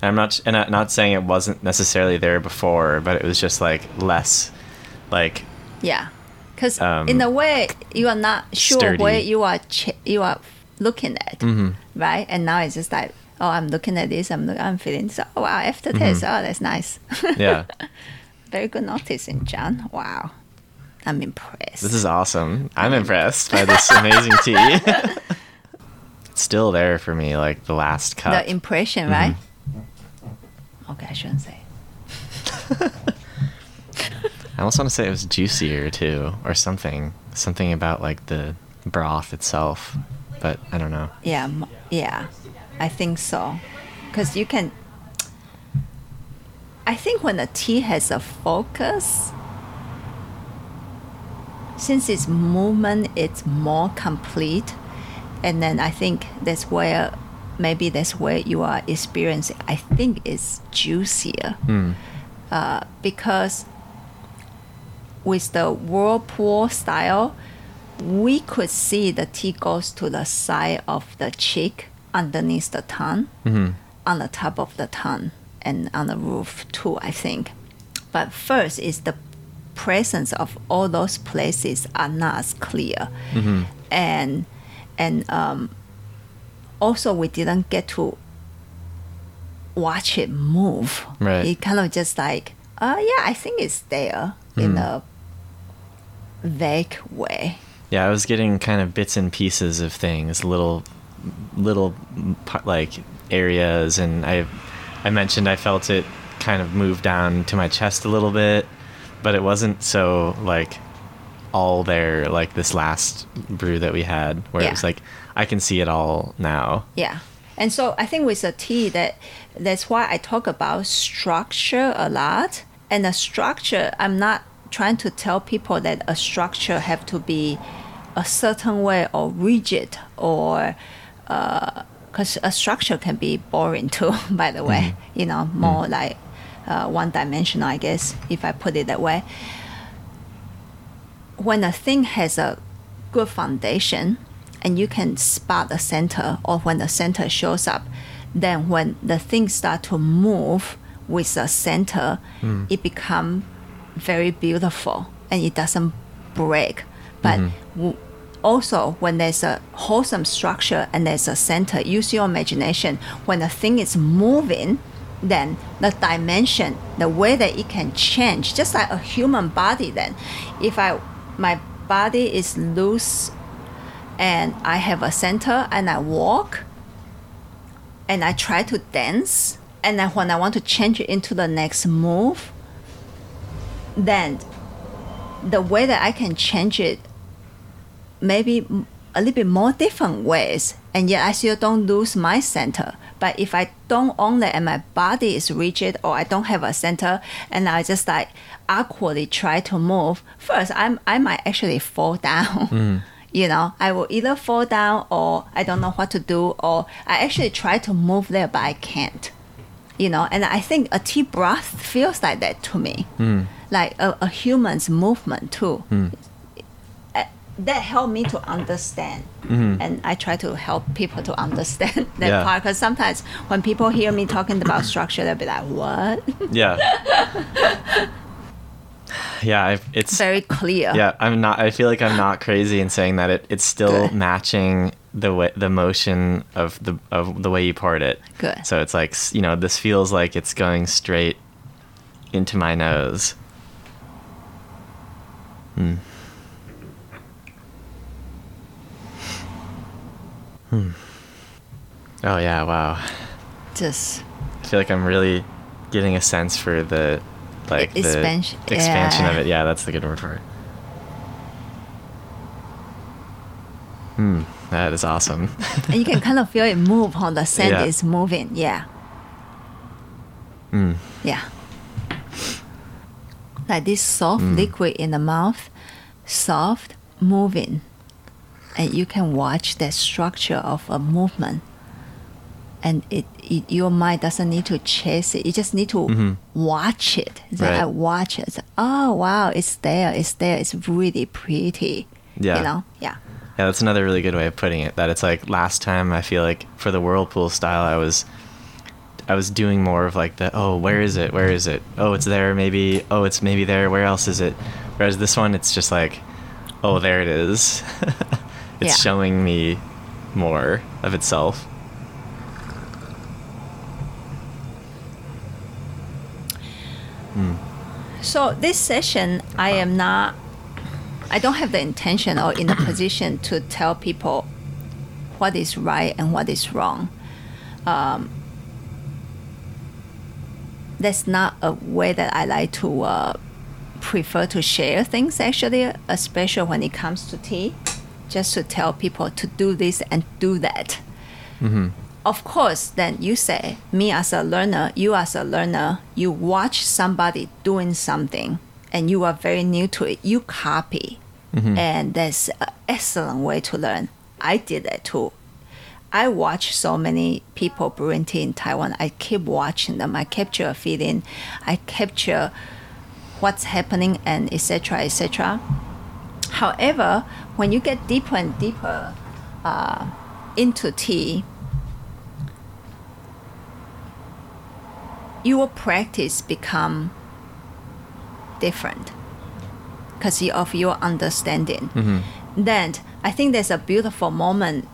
[0.01, 3.39] And I'm not and I'm not saying it wasn't necessarily there before, but it was
[3.41, 4.51] just like less
[5.11, 5.43] like
[5.81, 6.09] yeah
[6.55, 9.01] because Um, in a way you are not sure sturdy.
[9.03, 10.39] where you are ch- you are
[10.79, 11.69] looking at Mm-hmm.
[11.99, 13.11] right and now it's just like
[13.41, 16.99] oh i'm looking at this i'm, look, I'm feeling oh wow aftertaste oh that's nice
[17.09, 17.41] Mm-hmm.
[17.41, 17.65] yeah.
[18.51, 20.31] very good noticing john wow
[21.05, 22.69] i'm impressed This is awesome.
[22.75, 24.55] I'm impressed by this amazing tea.
[26.31, 28.33] it's still there for me, like the last cup.
[28.33, 29.11] the impression, Mm-hmm.
[29.13, 29.35] right?
[30.91, 31.57] Okay, I shouldn't say.
[34.57, 37.13] I almost want to say it was juicier too, or something.
[37.33, 39.95] Something about like the broth itself,
[40.41, 41.09] but I don't know.
[41.23, 41.49] Yeah,
[41.89, 42.27] yeah,
[42.79, 43.59] I think so.
[44.07, 44.71] Because you can.
[46.87, 49.31] I think when the tea has a focus,
[51.77, 54.73] since its movement it's more complete,
[55.43, 57.13] and then I think that's where
[57.59, 59.57] maybe that's where you are experiencing.
[59.67, 61.57] I think it's juicier.
[61.65, 61.91] Hmm.
[62.51, 63.65] uh, because
[65.23, 67.35] with the whirlpool style,
[68.03, 73.27] we could see the tea goes to the side of the cheek, underneath the tongue,
[73.45, 73.71] Mm-hmm.
[74.05, 77.51] on the top of the tongue, and on the roof too, I think.
[78.11, 79.15] But first is the
[79.75, 83.63] presence of all those places are not as clear, Mm-hmm.
[83.91, 84.45] and
[84.97, 85.69] and um,
[86.81, 88.17] also we didn't get to
[89.75, 91.05] watch it move.
[91.19, 91.45] Right.
[91.45, 95.01] It kind of just like, uh, yeah, I think it's there in a
[96.43, 97.57] vague way.
[97.89, 100.83] Yeah, I was getting kind of bits and pieces of things, little,
[101.55, 101.93] little
[102.65, 102.93] like
[103.31, 104.45] areas, and I,
[105.03, 106.05] I mentioned I felt it
[106.39, 108.65] kind of move down to my chest a little bit,
[109.21, 110.77] but it wasn't so like
[111.51, 115.01] all there like this last brew that we had, where it was like
[115.35, 116.85] I can see it all now.
[116.95, 117.19] Yeah.
[117.57, 119.17] And so I think with the tea that
[119.59, 122.63] that's why I talk about structure a lot.
[122.89, 127.59] And the structure, I'm not trying to tell people that a structure have to be
[128.15, 130.75] a certain way or rigid or
[131.29, 135.19] Uh, because a structure can be boring too, by the way, mm-hmm.
[135.19, 135.91] you know, more mm-hmm.
[135.91, 136.17] like
[136.67, 139.23] uh, one dimensional, I guess, if I put it that way.
[141.37, 142.59] When a thing has a
[143.11, 144.17] good foundation
[144.61, 147.83] and you can spot the center or when the center shows up,
[148.35, 152.67] then when the things start to move with the center, mm.
[152.69, 153.43] it become
[153.95, 155.93] very beautiful and it doesn't
[156.35, 156.83] break.
[157.21, 157.79] But mm-hmm.
[157.79, 157.97] w-
[158.43, 162.97] also when there's a wholesome structure and there's a center, use your imagination.
[163.25, 164.79] When the thing is moving,
[165.21, 169.91] then the dimension, the way that it can change, just like a human body.
[169.91, 170.15] Then,
[170.61, 170.99] if I
[171.37, 173.31] my body is loose
[174.17, 176.63] and I have a center and I walk
[178.07, 181.47] and I try to dance and then when I want to change it into the
[181.47, 182.51] next move,
[183.95, 184.39] then
[185.43, 186.99] the way that I can change it
[188.21, 188.65] maybe
[189.15, 192.93] a little bit more different ways and yet I still don't lose my center.
[193.19, 196.63] But if I don't own that and my body is rigid or I don't have
[196.63, 198.29] a center and I just like
[198.67, 202.67] awkwardly try to move, first I'm I might actually fall down.
[202.69, 202.97] Hmm.
[203.31, 206.87] You know, I will either fall down or I don't know what to do or
[207.05, 209.31] I actually try to move there but I can't.
[209.99, 213.05] You know, and I think a tea broth feels like that to me.
[213.17, 213.41] Hmm.
[213.69, 216.07] Like a, a human's movement too hmm.
[217.65, 222.43] That helped me to understand and i try to help people to understand that Yeah.
[222.43, 226.77] part because sometimes when people hear me talking about structure they'll be like what Yeah.
[229.41, 231.15] yeah, I, it's very clear yeah.
[231.19, 231.59] I'm not.
[231.59, 234.13] I feel like I'm not crazy in saying that it, it's still Good.
[234.13, 238.21] matching the way the motion of the of the way you poured it.
[238.37, 238.65] Good.
[238.65, 241.37] So it's like you know this feels like it's going straight
[242.33, 243.31] into my nose.
[245.75, 245.95] Hmm.
[250.69, 250.89] Hmm.
[252.23, 252.63] Oh yeah!
[252.63, 253.03] Wow.
[253.75, 254.23] just
[254.63, 255.43] I feel like I'm really
[255.91, 257.21] getting a sense for the
[257.69, 259.47] like the Expansion- expansion of it.
[259.47, 260.41] Yeah, that's the good word for it.
[264.15, 265.49] Hmm, that is awesome.
[265.87, 267.85] and you can kind of feel it move on the sand Yeah.
[267.85, 268.83] is moving yeah
[270.71, 270.93] Hmm.
[271.23, 271.41] yeah
[273.67, 274.57] like this soft Mm.
[274.57, 275.69] liquid in the mouth
[276.25, 277.81] soft moving
[278.77, 281.61] and you can watch the structure of a movement.
[282.81, 285.45] And it, it your mind doesn't need to chase it.
[285.45, 287.41] You just need to watch it.
[287.51, 287.63] Mm-hmm.
[287.63, 287.81] Right.
[287.81, 288.47] i watch it.
[288.47, 290.57] It's oh wow it's there it's there.
[290.57, 292.07] It's really pretty.
[292.37, 292.57] Yeah.
[292.57, 292.83] you know?
[293.01, 293.17] Yeah.
[293.57, 294.95] Yeah, that's another really good way of putting it.
[294.95, 298.23] That it's like last time I feel like for the whirlpool style I was
[299.27, 301.33] I was doing more of like the oh where is it?
[301.33, 301.81] Where is it?
[301.97, 303.03] Oh it's there maybe.
[303.11, 303.89] Oh it's maybe there.
[303.89, 304.53] Where else is it?
[304.95, 306.21] Whereas this one it's just like
[306.81, 307.83] oh there it is
[308.79, 308.95] it's Yeah.
[308.95, 309.77] showing me
[310.35, 311.65] more of itself
[318.21, 320.35] So this session, I am not.
[321.31, 324.45] I don't have the intention or in the position to tell people
[325.37, 327.09] what is right and what is wrong.
[327.85, 328.29] Um,
[330.99, 333.33] that's not a way that I like to uh,
[334.01, 335.39] prefer to share things.
[335.39, 337.73] Actually, especially when it comes to tea,
[338.29, 340.99] just to tell people to do this and do that
[341.59, 341.89] mm-hmm.
[342.25, 346.85] of course, then you say, me as a learner, you as a learner, you watch
[346.85, 348.59] somebody doing something
[348.91, 351.19] and you are very new to it, you copy.
[351.53, 351.77] Mm-hmm.
[351.77, 354.09] And that's an excellent way to learn.
[354.39, 355.31] I did that too.
[356.11, 358.95] I watch so many people brewing tea in Taiwan.
[358.99, 360.15] I keep watching them.
[360.15, 361.23] I capture a feeling.
[361.65, 362.51] I capture
[363.39, 365.01] what's happening and etc.
[365.01, 365.59] etc.
[366.59, 367.23] However,
[367.55, 369.15] when you get deeper and deeper
[369.63, 370.09] uh,
[370.57, 371.45] into tea,
[375.41, 377.11] your practice become
[378.59, 379.13] different
[380.17, 381.89] because of your understanding.
[382.57, 384.85] Then I think there's a beautiful moment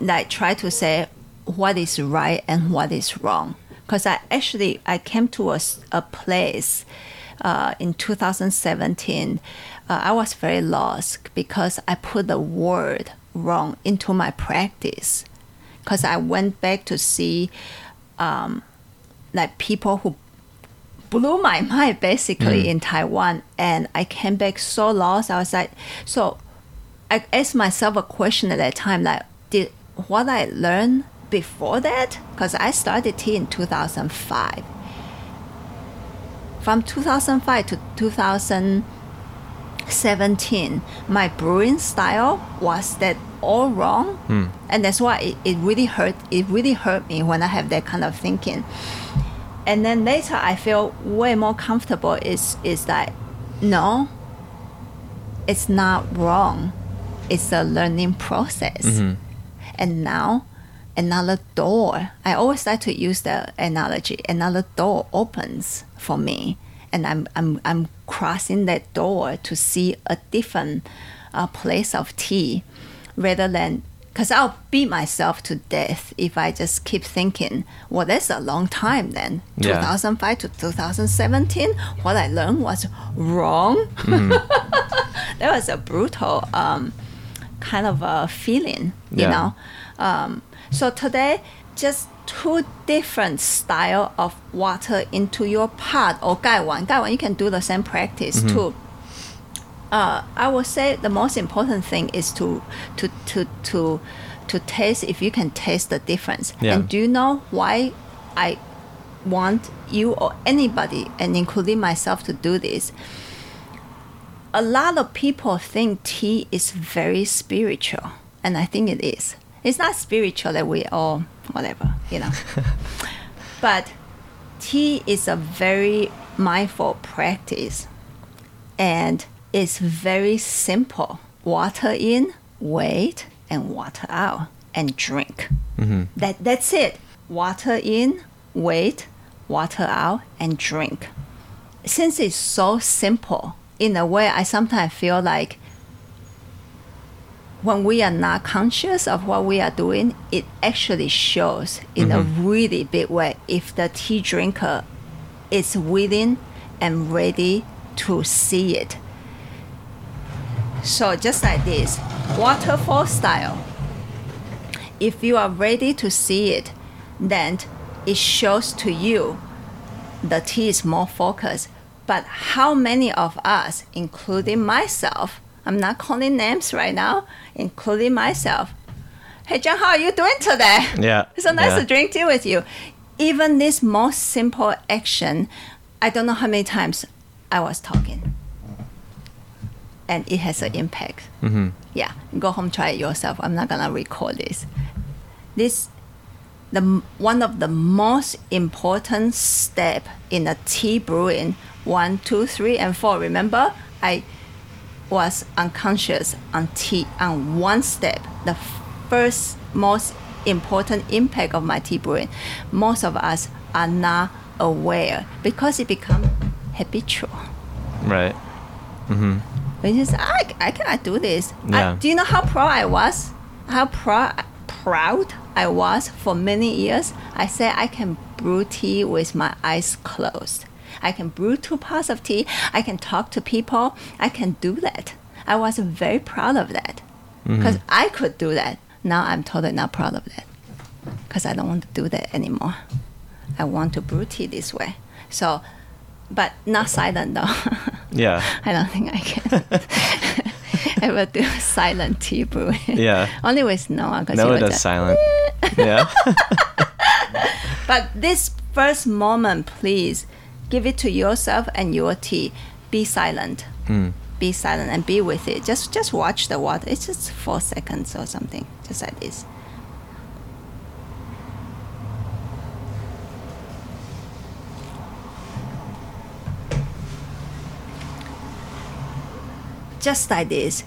[0.00, 1.10] that I try to say
[1.44, 3.54] what is right and what is wrong.
[3.84, 5.60] Because I actually I came to a,
[5.92, 6.86] a place
[7.42, 9.40] uh, in 2017.
[9.88, 15.24] Uh, I was very lost because I put the word wrong into my practice.
[15.82, 17.50] Because I went back to see
[18.18, 18.62] um,
[19.32, 20.16] like people who
[21.10, 25.30] blew my mind basically in Taiwan and I came back so lost.
[25.30, 25.70] I was like
[26.04, 26.38] so
[27.10, 29.70] I asked myself a question at that time like did
[30.08, 34.64] what I learned before that because I started tea in 2005
[36.60, 37.78] from 2005 to
[39.88, 44.16] 2017 my brewing style was that all wrong.
[44.26, 44.46] Hmm.
[44.68, 47.86] And that's why it, it really hurt it really hurt me when I have that
[47.86, 48.64] kind of thinking.
[49.66, 53.12] And then later I feel way more comfortable is is that
[53.60, 54.08] no
[55.46, 56.72] it's not wrong.
[57.30, 58.84] It's a learning process.
[58.84, 59.14] Mm-hmm.
[59.76, 60.44] And now
[60.96, 62.10] another door.
[62.24, 66.58] I always like to use the analogy another door opens for me
[66.92, 70.86] and I'm I'm I'm crossing that door to see a different
[71.34, 72.62] uh, place of tea
[73.16, 78.30] rather than because I'll beat myself to death if I just keep thinking, well, that's
[78.30, 79.42] a long time then.
[79.58, 79.74] Yeah.
[79.80, 83.86] 2005 to 2017, what I learned was wrong.
[85.38, 86.92] that was a brutal um,
[87.60, 89.30] kind of a feeling, you Yeah.
[89.30, 89.54] know.
[89.98, 91.42] Um, so today,
[91.74, 96.84] just two different style of water into your pot or gaiwan.
[96.84, 98.74] Gaiwan, you can do the same practice too
[99.92, 102.62] uh, I would say the most important thing is to
[102.96, 104.00] to to to
[104.48, 106.52] to taste if you can taste the difference.
[106.60, 106.74] Yeah.
[106.74, 107.92] And do you know why
[108.36, 108.58] I
[109.24, 112.92] want you or anybody, and including myself, to do this?
[114.52, 118.12] A lot of people think tea is very spiritual,
[118.42, 119.36] and I think it is.
[119.62, 122.30] It's not spiritual that we all whatever, you know.
[123.60, 123.92] but
[124.60, 127.86] tea is a very mindful practice
[128.78, 135.48] and it's very simple water in, wait, and water out, and drink.
[135.78, 136.04] Mm-hmm.
[136.16, 136.98] That that's it.
[137.28, 138.22] Water in,
[138.52, 139.06] wait,
[139.48, 141.08] water out, and drink.
[141.84, 145.58] Since it's so simple, in a way, I sometimes feel like
[147.62, 152.18] when we are not conscious of what we are doing, it actually shows in a
[152.18, 152.46] mm-hmm.
[152.46, 154.84] really big way if the tea drinker
[155.50, 156.38] is willing
[156.80, 157.64] and ready
[157.96, 158.96] to see it.
[160.82, 161.98] So just like this,
[162.38, 163.64] waterfall style.
[165.00, 166.72] If you are ready to see it,
[167.18, 167.58] then
[168.06, 169.38] it shows to you
[170.22, 171.68] the tea is more focused.
[172.06, 178.72] But how many of us, including myself, I'm not calling names right now, including myself.
[179.46, 180.78] Hey John, how are you doing today?
[180.98, 181.26] Yeah.
[181.36, 181.80] It's so nice yeah.
[181.80, 182.62] to drink tea with you.
[183.18, 185.48] Even this most simple action,
[186.00, 187.04] I don't know how many times
[187.50, 188.34] I was talking.
[190.08, 191.28] And it has an impact.
[191.42, 191.68] Mm-hmm.
[191.94, 193.38] Yeah, go home try it yourself.
[193.40, 194.66] I'm not gonna record this.
[195.56, 195.88] This
[196.70, 201.56] the one of the most important step in a tea brewing.
[201.84, 203.18] One, two, three, and four.
[203.18, 204.24] Remember, I
[205.10, 208.20] was unconscious until on one step.
[208.44, 208.56] The
[209.08, 212.28] first most important impact of my tea brewing.
[212.72, 216.26] Most of us are not aware because it becomes
[216.74, 217.30] habitual.
[218.02, 218.34] Right.
[219.08, 219.38] Mm-hmm.
[219.82, 221.52] We just I, I cannot do this.
[221.68, 221.96] I- Yeah.
[222.00, 223.30] do you know how proud I was?
[223.68, 227.12] How proud proud I was for many years.
[227.34, 230.65] I said I can brew tea with my eyes closed.
[231.02, 232.46] I can brew two pots of tea.
[232.72, 233.96] I can talk to people.
[234.18, 235.14] I can do that.
[235.46, 237.02] I was very proud of that
[237.44, 237.56] mm-hmm.
[237.56, 238.78] because I could do that.
[239.04, 240.46] Now I'm totally not proud of that
[241.28, 242.74] because I don't want to do that anymore.
[243.58, 244.96] I want to brew tea this way.
[245.30, 245.62] So,
[246.30, 247.46] but not silent though.
[248.12, 248.42] Yeah.
[248.64, 252.78] I don't think I can ever do silent tea brewing.
[252.86, 253.28] Yeah.
[253.44, 254.24] Only with Noah.
[254.34, 255.18] Noah does a- silent.
[255.76, 256.10] yeah.
[257.86, 260.26] But this first moment, please
[260.70, 262.52] give it to yourself and your tea.
[262.90, 263.66] Be silent.
[263.86, 264.12] Mm.
[264.38, 265.64] Be silent and be with it.
[265.64, 266.84] Just just watch the water.
[266.88, 269.44] It's just four seconds or something, just like this.
[280.00, 280.84] Just like this,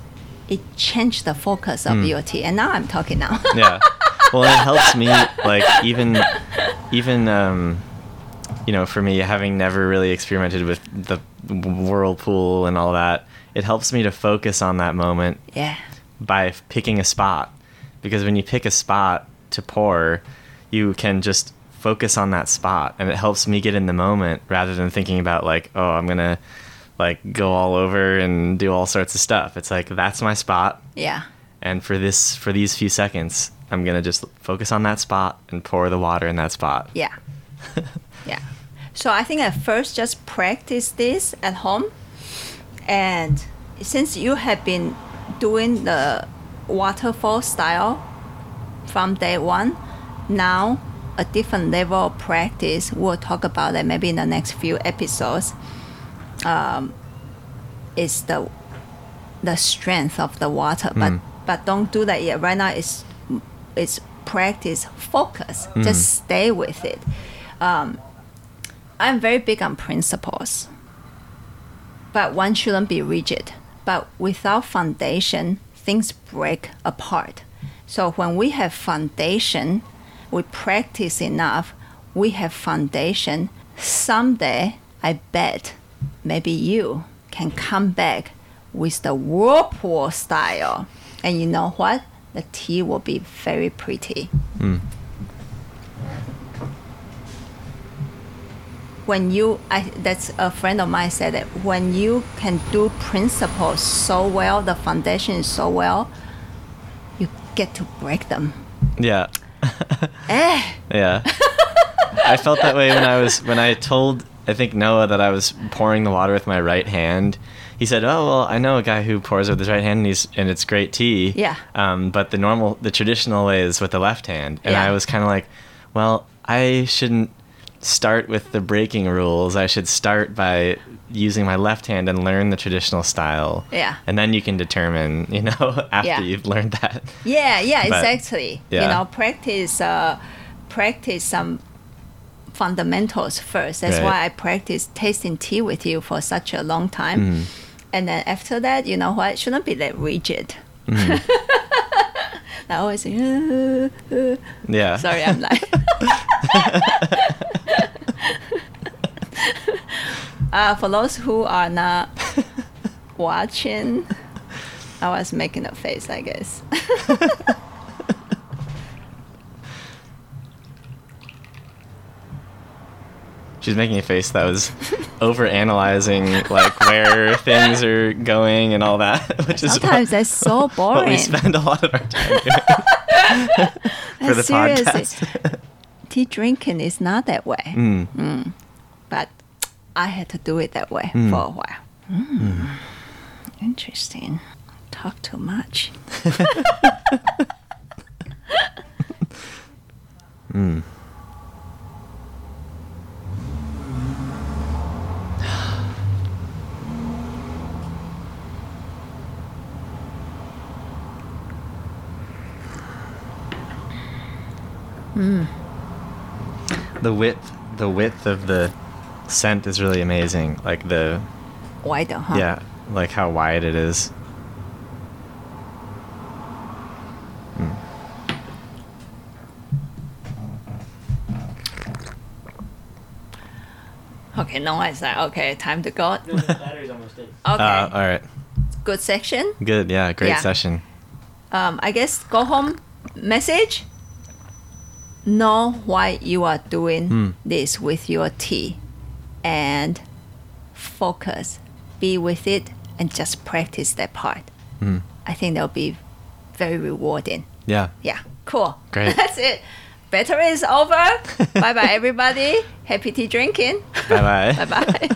[0.48, 2.44] it changed the focus of your tea.
[2.44, 3.42] And now I'm talking now.
[3.56, 3.80] yeah
[4.32, 5.08] well it helps me
[5.46, 6.18] like even
[6.92, 7.82] even um
[8.70, 11.17] you know for me having never really experimented with the
[11.51, 15.76] whirlpool and all that it helps me to focus on that moment yeah.
[16.22, 17.51] by f- picking a spot
[18.03, 20.22] because when you pick a spot to pour
[20.70, 24.39] you can just focus on that spot and it helps me get in the moment
[24.49, 26.38] rather than thinking about like oh i'm gonna
[26.99, 30.80] like go all over and do all sorts of stuff it's like that's my spot
[30.95, 31.24] Yeah.
[31.61, 35.63] and for this for these few seconds i'm gonna just focus on that spot and
[35.63, 37.15] pour the water in that spot Yeah.
[38.28, 38.39] yeah.
[38.94, 41.86] So I think at first just practice this at home.
[42.88, 43.44] And
[43.82, 44.96] since you have been
[45.40, 46.28] doing the
[46.68, 48.04] waterfall style
[48.86, 49.78] from day one,
[50.28, 50.80] now
[51.18, 52.92] a different level of practice.
[52.94, 55.54] We'll talk about that maybe in the next few episodes.
[56.46, 56.94] Um,
[57.96, 58.50] is the
[59.44, 61.14] the strength of the water, but
[61.46, 62.42] but don't do that yet.
[62.42, 63.04] Right now, it's
[63.76, 65.68] it's practice focus.
[65.84, 67.00] Just stay with it.
[67.60, 68.00] Um,
[69.00, 70.68] I'm very big on principles,
[72.12, 73.54] but one shouldn't be rigid.
[73.86, 77.43] But without foundation, things break apart.
[77.88, 79.82] So when we have foundation,
[80.32, 81.74] we practice enough,
[82.14, 83.50] we have foundation.
[83.78, 85.74] Someday, I bet
[86.24, 88.32] maybe you can come back
[88.74, 90.88] with the whirlpool style.
[91.24, 92.04] And you know what?
[92.34, 94.26] The tea will be very pretty.
[94.58, 94.78] Hmm.
[99.10, 103.82] When you I, that's a friend of mine said that when you can do principles
[103.82, 106.01] so well the foundation is so well
[107.20, 108.53] you get to break them
[108.99, 109.26] Yeah.
[110.30, 110.62] eh
[111.01, 111.22] Yeah.
[112.34, 114.16] I felt that way when I was when I told
[114.47, 117.38] I think Noah that I was pouring the water with my right hand.
[117.78, 120.07] He said, "Oh well, I know a guy who pours with his right hand, and
[120.07, 121.34] he's and it's great tea.
[121.45, 121.55] Yeah.
[121.76, 124.84] Um, but the normal, the traditional way is with the left hand." And Yeah.
[124.88, 125.45] I was kind of like,
[125.93, 127.30] "Well, I shouldn't
[127.82, 129.56] start with the breaking rules.
[129.56, 130.78] I should start by
[131.12, 133.66] using my left hand and learn the traditional style.
[133.72, 133.96] Yeah.
[134.06, 136.20] And then you can determine, you know, after Yeah.
[136.22, 137.02] you've learned that.
[137.26, 140.20] yeah yeah But- exactly you know practice uh,
[140.70, 141.60] practice some
[142.54, 144.04] fundamentals first that's Right.
[144.04, 147.44] why i practiced tasting tea with you for such a long time Mm-hmm.
[147.92, 149.40] And then after that, you know what?
[149.40, 150.54] Shouldn't be that rigid.
[150.88, 151.18] Mm-hmm.
[152.72, 154.36] I always say, "Uh, uh."
[154.68, 154.98] Yeah.
[154.98, 155.64] sorry, I'm like.
[160.52, 162.10] uh, for those who are not
[163.18, 164.08] watching,
[165.02, 166.62] I was making a face, I guess.
[173.62, 174.72] She's making a face that was
[175.20, 180.30] over analyzing like where things are going and all that, which is Sometimes what, that's
[180.30, 180.95] so boring.
[180.95, 183.68] what we spend a lot of our time doing
[184.30, 184.84] for the Seriously.
[185.02, 185.60] podcast.
[186.08, 187.62] Tea drinking is not that way.
[187.66, 188.08] Mm.
[188.16, 188.54] but
[189.96, 191.30] I had to do it that way Mm.
[191.30, 191.82] for a while.
[192.12, 192.70] Mm.
[193.62, 194.40] Interesting.
[194.92, 195.92] Talk too much.
[215.16, 215.48] Mm.
[217.02, 218.72] The width, the width of the
[219.30, 220.60] scent is really amazing.
[220.64, 221.22] Like the
[221.84, 222.36] Wider, huh?
[222.38, 222.60] yeah,
[222.92, 224.12] like how wide it is.
[227.58, 227.76] Mm.
[234.38, 236.18] Okay, no one's like, okay, time to go.
[236.28, 237.28] No, the battery's almost dead.
[237.46, 238.22] Okay, Uh, all right.
[238.84, 239.54] good section.
[239.64, 239.90] Good.
[239.92, 240.14] Yeah.
[240.14, 240.40] Great Yeah.
[240.42, 240.82] session.
[241.52, 242.78] Um, I guess go home
[243.16, 243.86] message.
[245.26, 247.30] Know why you are doing Hmm.
[247.46, 248.78] this with your tea
[249.44, 250.02] and
[250.74, 251.60] focus.
[252.00, 254.44] Be with it and just practice that part.
[254.82, 255.02] Mm.
[255.26, 255.98] I think that'll be
[256.56, 257.46] very rewarding.
[257.66, 257.90] Yeah.
[258.02, 258.80] Yeah, cool.
[258.92, 259.16] Great.
[259.18, 259.62] That's it.
[260.12, 260.90] Battery is over.
[261.54, 262.60] bye bye, everybody.
[262.86, 263.84] Happy tea drinking.
[264.10, 264.66] Bye bye.
[264.66, 265.16] bye bye.